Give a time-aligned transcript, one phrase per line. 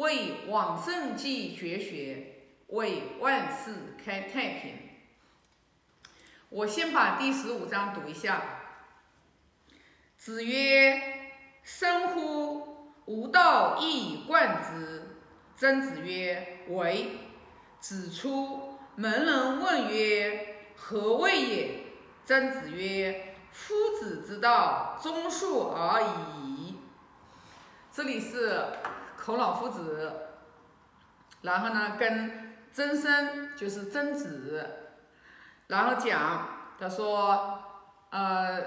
[0.00, 4.78] 为往圣继绝学，为万世开太平。
[6.48, 8.42] 我先把第十五章读一下。
[10.16, 11.28] 子曰
[11.62, 12.94] ：“生乎！
[13.04, 15.18] 吾道一以贯之。”
[15.54, 17.18] 曾子曰：“为。”
[17.78, 21.84] 子出门人问曰：“何谓也？”
[22.24, 26.76] 曾子曰：“夫子之道，忠恕而已。”
[27.92, 28.64] 这里是
[29.22, 30.12] 孔老夫子，
[31.42, 34.66] 然后呢跟曾参，就是曾子，
[35.66, 36.48] 然后讲，
[36.80, 37.62] 他说
[38.10, 38.60] ：“呃，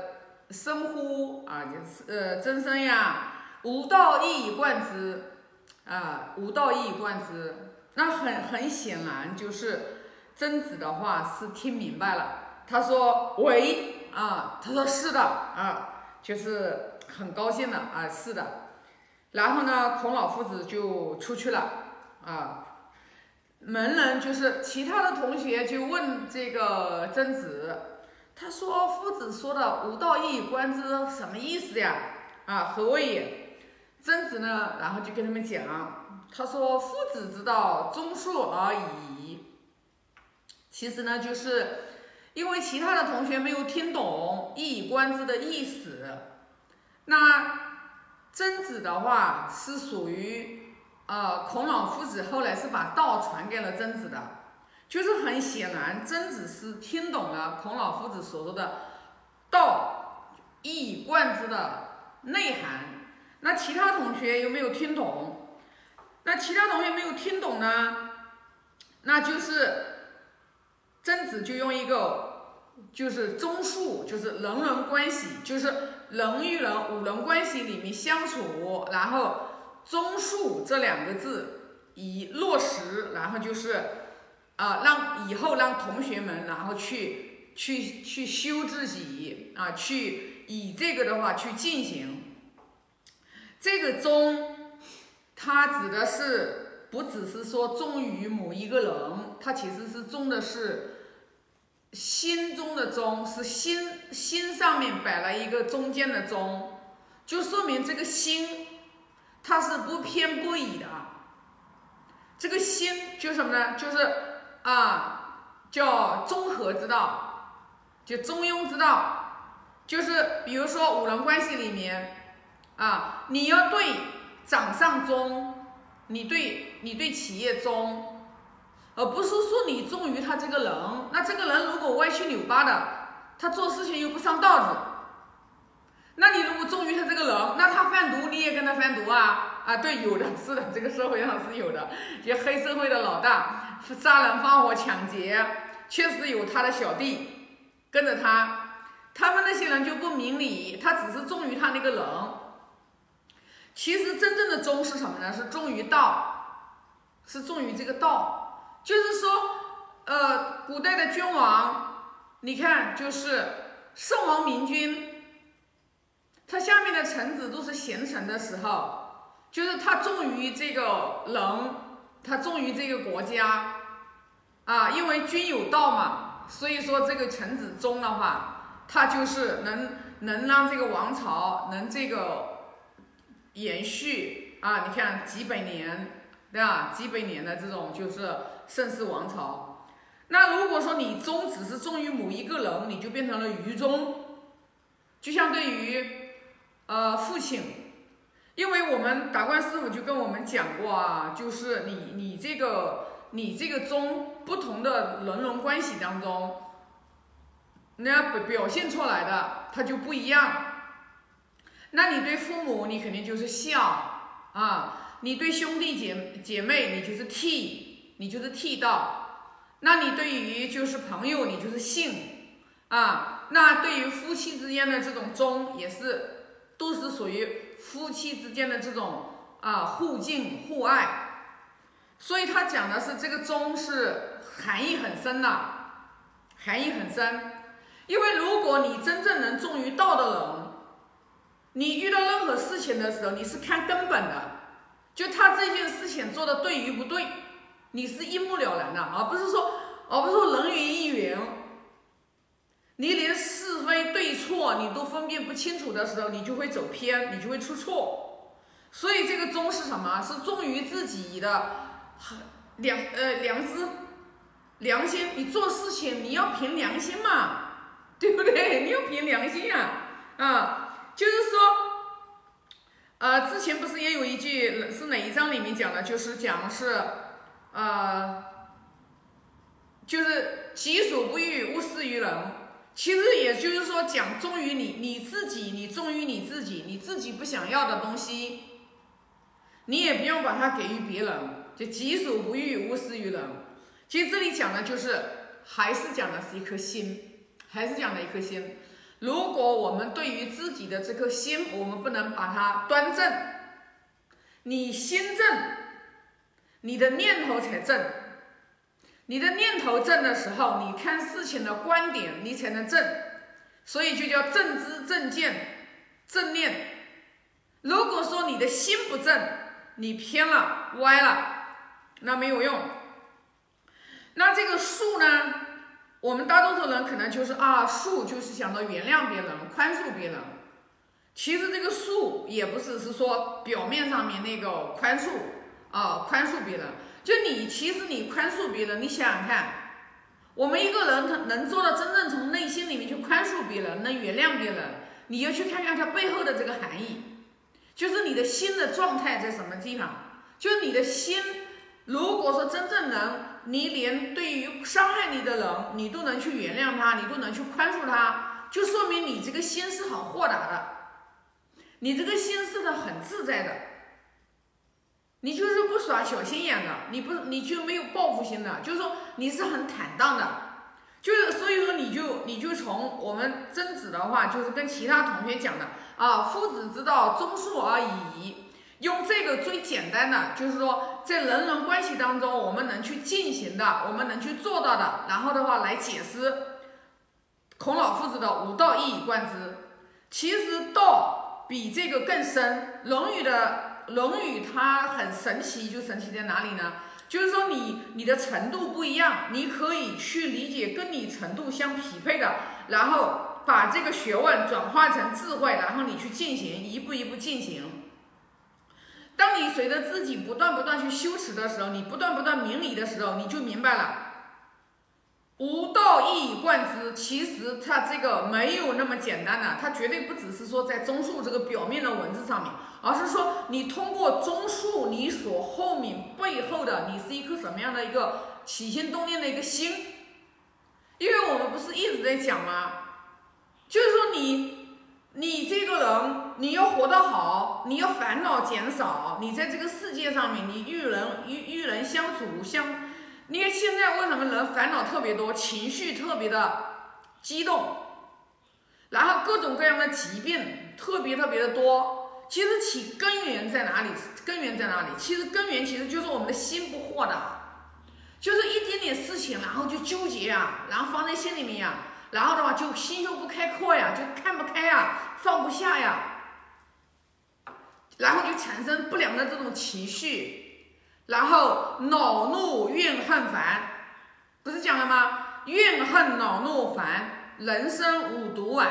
[0.52, 3.34] 生乎啊，就是呃，曾参呀，
[3.64, 5.32] 吾道一以贯之
[5.86, 7.56] 啊，吾道一以贯之。”
[7.96, 9.98] 那很很显然，就是
[10.36, 12.40] 曾子的话是听明白了。
[12.68, 15.90] 他说：“为啊，他说是的啊，
[16.22, 18.62] 就是很高兴的啊，是的。”
[19.34, 21.74] 然后呢，孔老夫子就出去了
[22.26, 22.60] 啊。
[23.60, 27.82] 门人就是其他的同学就问这个曾子，
[28.36, 31.96] 他说：“夫子说的‘吾道一以贯之’什么意思呀？
[32.46, 33.58] 啊，何谓也？”
[34.04, 35.64] 曾子呢，然后就跟他们讲。
[36.36, 39.46] 他说：“夫子之道，忠恕而已。”
[40.70, 41.86] 其实呢，就是
[42.34, 46.18] 因为其他的同学没有听懂“一以贯之”的意思。
[47.06, 47.63] 那
[48.34, 50.74] 曾子的话是属于
[51.06, 54.22] 呃孔老夫子后来是把道传给了曾子的，
[54.90, 58.80] 就是很显然曾子是听懂了孔老夫子所说的
[59.52, 61.90] “道一以贯之”的
[62.24, 62.86] 内涵。
[63.42, 65.60] 那其他同学有没有听懂？
[66.24, 68.10] 那其他同学没有听懂呢？
[69.04, 69.86] 那就是
[71.04, 72.64] 曾子就用一个
[72.94, 79.48] 就是中恕，就是人伦关系，就是人与人五伦关系里面相处，然后
[79.84, 83.84] 忠恕这两个字以落实，然后就是
[84.56, 92.24] 啊，让以后让同学们然后去去去修自己啊，去以这个的话去进行
[93.60, 94.54] 这个忠。
[95.36, 98.92] 它指的是不只是说忠于某一个人，
[99.42, 101.03] 它其实是忠的是
[101.94, 106.80] 心中的中，是心心上面摆了一个中间的中，
[107.26, 108.68] 就说明这个心
[109.44, 110.88] 它是不偏不倚的。
[112.38, 113.76] 这个心就什么呢？
[113.76, 114.14] 就是
[114.64, 117.68] 啊，叫中和之道，
[118.04, 122.16] 就中庸之道，就是比如说五伦关系里面
[122.78, 123.86] 啊，你要对。
[124.46, 125.68] 掌上忠，
[126.08, 128.13] 你对你对企业忠，
[128.96, 130.74] 而不是说你忠于他这个人。
[131.12, 132.88] 那这个人如果歪七扭八的，
[133.40, 134.78] 他做事情又不上道子，
[136.16, 139.64] 那你如果忠于他这个人，那他贩毒你也跟他贩毒啊？
[139.66, 141.90] 啊，对，有的是的，这个社会上是有的，
[142.26, 145.46] 就黑社会的老大杀人放火抢劫，
[145.90, 148.60] 确实有他的小弟跟着他，
[149.14, 152.06] 他们那些人就不明理，他只是忠于他那个人。
[153.74, 155.34] 其实真正的忠是什么呢？
[155.34, 156.76] 是忠于道，
[157.26, 158.43] 是忠于这个道。
[158.84, 159.30] 就是说，
[160.06, 162.04] 呃，古代的君王，
[162.42, 163.54] 你看，就是
[163.96, 165.24] 圣王明君，
[166.48, 171.76] 他下面的臣子都是贤臣的时候，就是他忠于这个人，
[172.24, 173.76] 他忠于这个国家，
[174.66, 182.52] 啊，因为君有道嘛，所以说这个臣子忠的话，他就是能能让这个王朝能这个。
[183.54, 186.23] 延续啊，你看几百年，
[186.54, 186.94] 对吧？
[186.96, 188.38] 几百年的这种就是
[188.68, 189.88] 盛世王朝。
[190.28, 194.24] 那如果说你忠只是忠于某一个人，你就变成了愚忠。
[195.20, 196.30] 就相对于
[196.86, 197.94] 呃父亲，
[198.56, 206.62] 因为我们达观师傅就跟我们讲过啊，就是你你这个你这个忠不同的人伦关系当中，
[207.96, 210.52] 那表表现出来的它就不一样。
[211.92, 213.80] 那你对父母，你肯定就是孝
[214.54, 217.78] 啊；你对兄弟姐姐妹，你就是悌，
[218.18, 219.22] 你就是悌道。
[219.80, 222.58] 那你对于就是朋友，你就是信
[222.90, 223.48] 啊。
[223.50, 229.30] 那对于夫妻之间的这种忠，也是都是属于夫妻之间的这种
[229.62, 231.30] 啊互敬互爱。
[232.20, 235.60] 所以他讲的是这个忠是含义很深的，
[236.58, 237.52] 含义很深。
[238.08, 240.66] 因为如果你真正能忠于道的人，
[241.76, 244.53] 你遇到任何事情的时候，你是看根本的，
[245.16, 247.26] 就他这件事情做的对与不对，
[247.92, 249.72] 你是一目了然的，而不是说，
[250.10, 251.38] 而不是说人云亦云。
[252.96, 258.56] 你连是非对错你都分辨不清楚的时候，你就会走偏，你就会出错。
[258.92, 260.22] 所以这个忠是什么？
[260.22, 261.72] 是忠于自己的
[262.78, 263.88] 良呃良知、
[264.78, 265.30] 良心。
[265.36, 267.62] 你做事情你要凭良心嘛，
[268.20, 268.84] 对不对？
[268.84, 269.90] 你要凭良心呀，
[270.38, 271.60] 啊，就是说，
[273.24, 276.04] 呃，之前不是也有一句是哪一章里面讲的？
[276.04, 277.02] 就是讲是，
[277.72, 278.44] 呃，
[280.06, 282.30] 就是己所不欲，勿施于人。
[282.94, 288.64] 其实也就是说，讲忠于你你自己，你忠于你自己，你自己不想要的东西。
[289.86, 291.34] 你也不用把它给予别人，
[291.78, 293.42] 就己所不欲，勿施于人。
[294.10, 295.18] 其实这里讲的就是，
[295.64, 298.80] 还是讲的是一颗心，还是讲的一颗心。
[299.24, 303.34] 如果我们对于自己的这颗心，我们不能把它端正，
[304.64, 305.58] 你心正，
[306.82, 308.06] 你的念头才正。
[309.28, 313.02] 你的念头正的时候，你看事情的观点你才能正，
[313.86, 315.88] 所以就叫正知正见
[316.28, 316.88] 正念。
[317.80, 319.42] 如果说你的心不正，
[319.96, 321.68] 你偏了歪了，
[322.20, 322.78] 那没有用。
[324.34, 325.68] 那这个术呢？
[326.24, 330.40] 我们大多数人可能就是啊，术就是想到原谅别人、宽恕别人。
[331.36, 335.32] 其实这个术也不是是说表面上面那个宽恕
[335.92, 336.88] 啊，宽恕别人。
[337.26, 339.74] 就你其实你宽恕别人，你想想看，
[340.56, 347.42] 我们一个人他能做到真正从内心里面去宽恕别人，能原谅别人，你要去看看他背后的这个含义。
[347.94, 350.40] 就是你的心的状态在什么地方？
[350.58, 351.44] 就是你的心，
[352.06, 355.13] 如果说真正能，你连对于伤
[355.44, 360.88] 的人，你都能去原谅他，你都能去宽恕他，就说明你这个心是很豁达的，
[362.00, 363.72] 你这个心是的很自在的，
[365.42, 370.48] 你就是不耍小心眼的，你不你就没有报复心的，就是说你是很坦荡的，
[371.22, 375.88] 就是所以说你就你就从我们曾子的话，就是跟其他同学讲的。
[376.16, 378.63] 啊，夫子之道，忠恕而已。
[379.04, 386.64] 用这个最简单的，就是说在人人关系当中，我们能去进行的，我们能去做到的，然后的话来解释
[387.78, 389.78] 孔老夫子的五道一以贯之。
[390.32, 396.94] 其实道比这个更深，《论语》的《论语》它很神奇，就神奇在哪里呢？
[397.30, 402.56] 就是说你你的程度不一样，你可以去理解跟你程度相匹配的，
[402.88, 403.50] 然后。
[403.66, 408.04] 把这个学问转化成智慧，然后你去进行，一步一步进行。
[409.36, 414.30] 当你随着自己不断不断去修持的时候，你不断不断明理的时候，你就明白了。
[415.58, 422.72] 无道一以贯之，其实它这个没有那么简单的，它绝对不只是说在综述这个表面的文字上面，
[423.02, 430.08] 而是说你通过综述你所后面背后的，你是一颗什么样的一个起心动念的一个心。
[431.20, 432.92] 因为我们不是一直在讲吗？
[433.88, 434.83] 就是说，你
[435.36, 442.86] 你这个人，你要活得好，你要烦恼减少，你在这个世界上面，你与人与与人相处相，
[443.48, 446.84] 你看现在为什么人烦恼特别多，情绪特别的
[447.42, 447.98] 激动，
[449.10, 454.10] 然后各种各样的疾病特别特别的多，其实起根源在哪里？
[454.46, 455.08] 根源在哪里？
[455.18, 457.88] 其实根源其实就是我们的心不豁达，
[458.40, 461.94] 就是一点点事情，然后就纠结啊，然后放在心里面呀。
[462.34, 466.18] 然后的话就心胸不开阔呀，就看不开呀，放不下呀，
[468.18, 470.88] 然后就产生不良的这种情绪，
[471.28, 473.84] 然后恼怒怨恨烦，
[474.64, 475.40] 不是讲了吗？
[475.66, 478.90] 怨恨恼怒烦，人生五毒丸。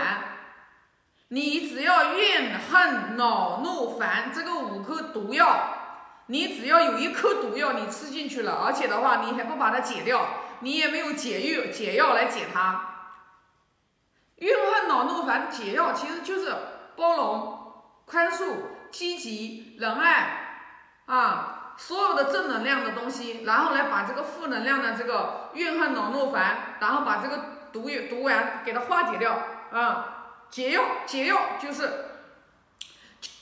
[1.29, 5.79] 你只要怨恨恼怒烦这个五颗毒药，
[6.27, 10.29] 你只要有一颗毒药你吃进去了，而且的话你还不把它解掉，
[10.61, 12.92] 你也没有解药解药来解它。
[14.93, 16.55] 恼怒烦解药其实就是
[16.97, 17.73] 包容、
[18.05, 18.45] 宽恕、
[18.91, 20.67] 积极、仁爱
[21.07, 27.39] 啊，所有的正能量的东西，然后来把这个负能量的这个怨恨恼怒烦，然后把这个
[27.73, 29.39] 毒毒丸给它化解掉
[29.73, 30.09] 啊。
[30.51, 31.91] 解药解药就是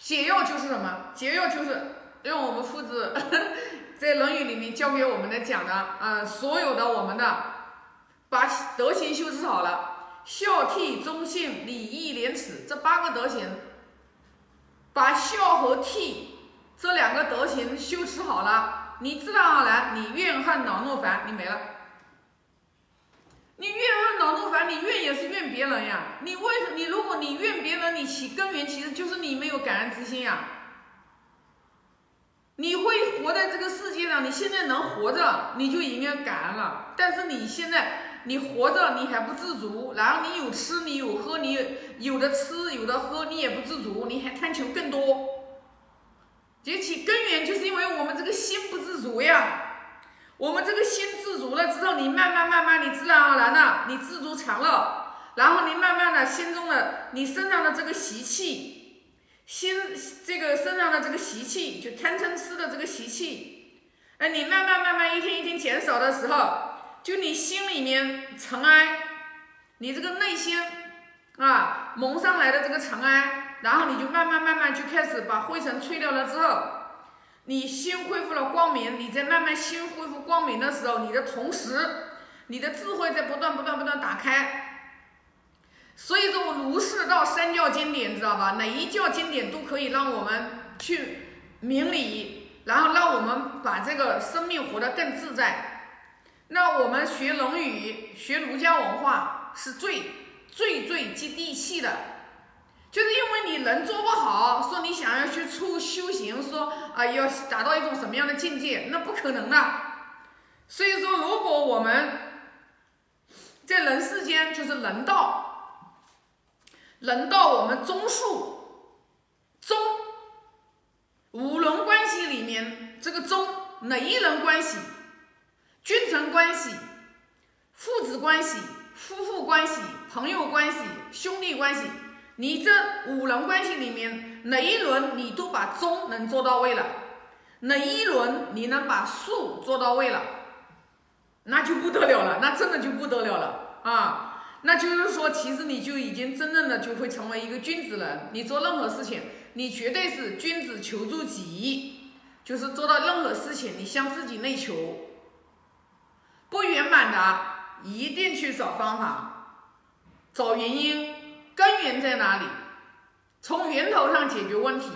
[0.00, 1.06] 解药就是什么？
[1.12, 3.12] 解药就是用我们父子
[3.98, 7.36] 在《论语》里面教给我们的讲的啊，所有的我们的
[8.28, 9.89] 把德行修持好了。
[10.24, 13.48] 孝悌忠信礼义廉耻这八个德行，
[14.92, 16.26] 把孝和悌
[16.78, 21.58] 这两个德行修持好了，你自然而然，你怨恨恼怒烦你没了。
[23.56, 26.18] 你怨恨恼怒烦，你怨也是怨别人呀。
[26.22, 30.44] 你为什你如果你怨别人，你其根源其实就是你没有感恩之心呀。
[32.56, 36.94] 你会活在这个世界上，你现在能活着，你就应该感恩了。
[36.96, 38.06] 但是你现在。
[38.24, 41.58] 你活着你还不自足，然后你有吃你有喝你
[41.98, 45.28] 有的吃有的喝你也不自足，你还贪求更多，
[46.62, 49.66] 这其根源就是因为我们这个心不自足呀。
[50.36, 59.02] 我们这个心自足了之后，你慢慢慢慢，你自然而然的，你知足常乐，然后你慢慢的心中的你身上的这个习气，
[59.44, 59.76] 心
[60.24, 63.82] 这个身上的这个习气，就贪嗔痴的这个习气，
[64.16, 66.69] 哎，你慢慢慢慢一天一天减少的时候，
[67.02, 68.98] 就你心里面尘埃，
[69.78, 70.62] 你这个内心
[71.38, 76.62] 啊蒙上来的这个尘埃，然后你就慢慢慢慢就开始把灰尘吹掉了之后。
[77.46, 81.88] 你心恢复了光明，你在慢慢心恢复光明的时候，你的同时，
[82.46, 84.84] 你的智慧在不断不断不断打开。
[85.96, 88.52] 所以说，儒释道三教经典，知道吧？
[88.52, 91.28] 哪一教经典都可以让我们去
[91.60, 95.69] 明理，然后让我们把这个生命活得更自在。
[96.52, 100.12] 那我们学《论语》，学儒家文化是最
[100.50, 101.92] 最最接地气的。
[102.90, 109.72] 就是因为你人做不好，说你想要去出修行，说啊要达到一种什么样的境界，那不可能的。
[110.66, 112.18] 所以说，如果我们
[113.64, 116.02] 在人世间，就是人道，
[116.98, 118.96] 人道我们中术
[119.60, 119.78] 中
[121.30, 123.46] 五伦关系里面，这个中
[123.82, 124.78] 哪一人关系？
[125.82, 126.70] 君臣关系、
[127.72, 128.58] 父子关系、
[128.94, 129.80] 夫妇关系、
[130.12, 130.78] 朋友关系、
[131.10, 131.82] 兄弟关系。
[132.36, 132.70] 你这
[133.08, 136.86] 五伦关系里面哪一轮你都把中能做到位了，
[137.60, 140.22] 哪一轮你能把术做到位了，
[141.44, 144.26] 那就不得了了，那真的就不得了了啊！
[144.62, 148.28] 那就是说，其实你就已经真正的就会成为一个君子人。
[148.32, 149.22] 你做任何事情，
[149.54, 152.12] 你绝对是君子求助己，
[152.44, 155.09] 就是做到任何事情，你向自己内求，
[156.50, 157.40] 不圆满的
[157.84, 159.56] 一定去找方法，
[160.34, 161.14] 找原因。
[161.54, 162.46] 根源在哪里？
[163.42, 164.90] 从源头上解决问题，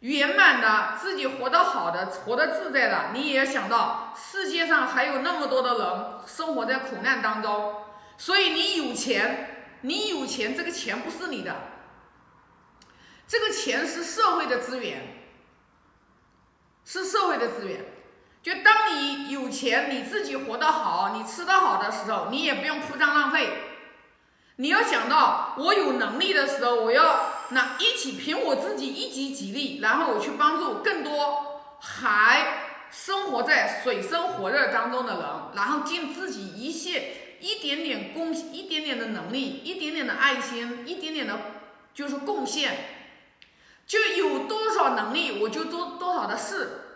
[0.00, 7.84] 圆满的自己活得好的，活得自在的，你也想到世界上还有那么多的人生活在苦难当中。
[8.16, 11.54] 所以你有钱，你有钱，这个钱不是你的，
[13.26, 15.02] 这个钱是社会的资源，
[16.84, 17.84] 是社会的资源。
[18.42, 23.48] 就当你有钱，你自己活得好，你吃得好的时候，你也不用铺张浪费。
[24.56, 32.58] 你要想到我有能力的时候，我要那一起凭我自己一己己力，然后我去帮助更多还
[32.90, 35.22] 生活在水深火热当中的人，
[35.54, 41.38] 然后尽自己一切一点点贡一点点的能力，一点点的爱心，一点点的，
[41.94, 42.72] 就是贡献，
[43.86, 46.91] 就有多少能力我就做多少的事。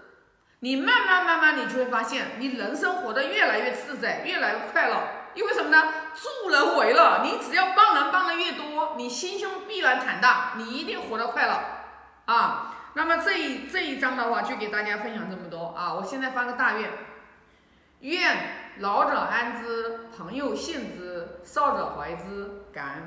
[0.66, 4.96] 你慢慢慢慢，你就会发现你人生活得越来越自在，越来越快乐。
[5.34, 5.80] 因为什么呢？
[6.12, 11.62] 助人为乐，你只要帮人帮的越多，你心胸必然坦荡，你一定活得快乐
[12.24, 12.74] 啊。
[12.94, 15.94] 那么这一这一章的话，就给大家分享这么多啊。
[15.94, 16.90] 我现在发个大愿：
[18.00, 18.36] 愿
[18.78, 23.02] 老者安之，朋友信之，少者怀之，感恩。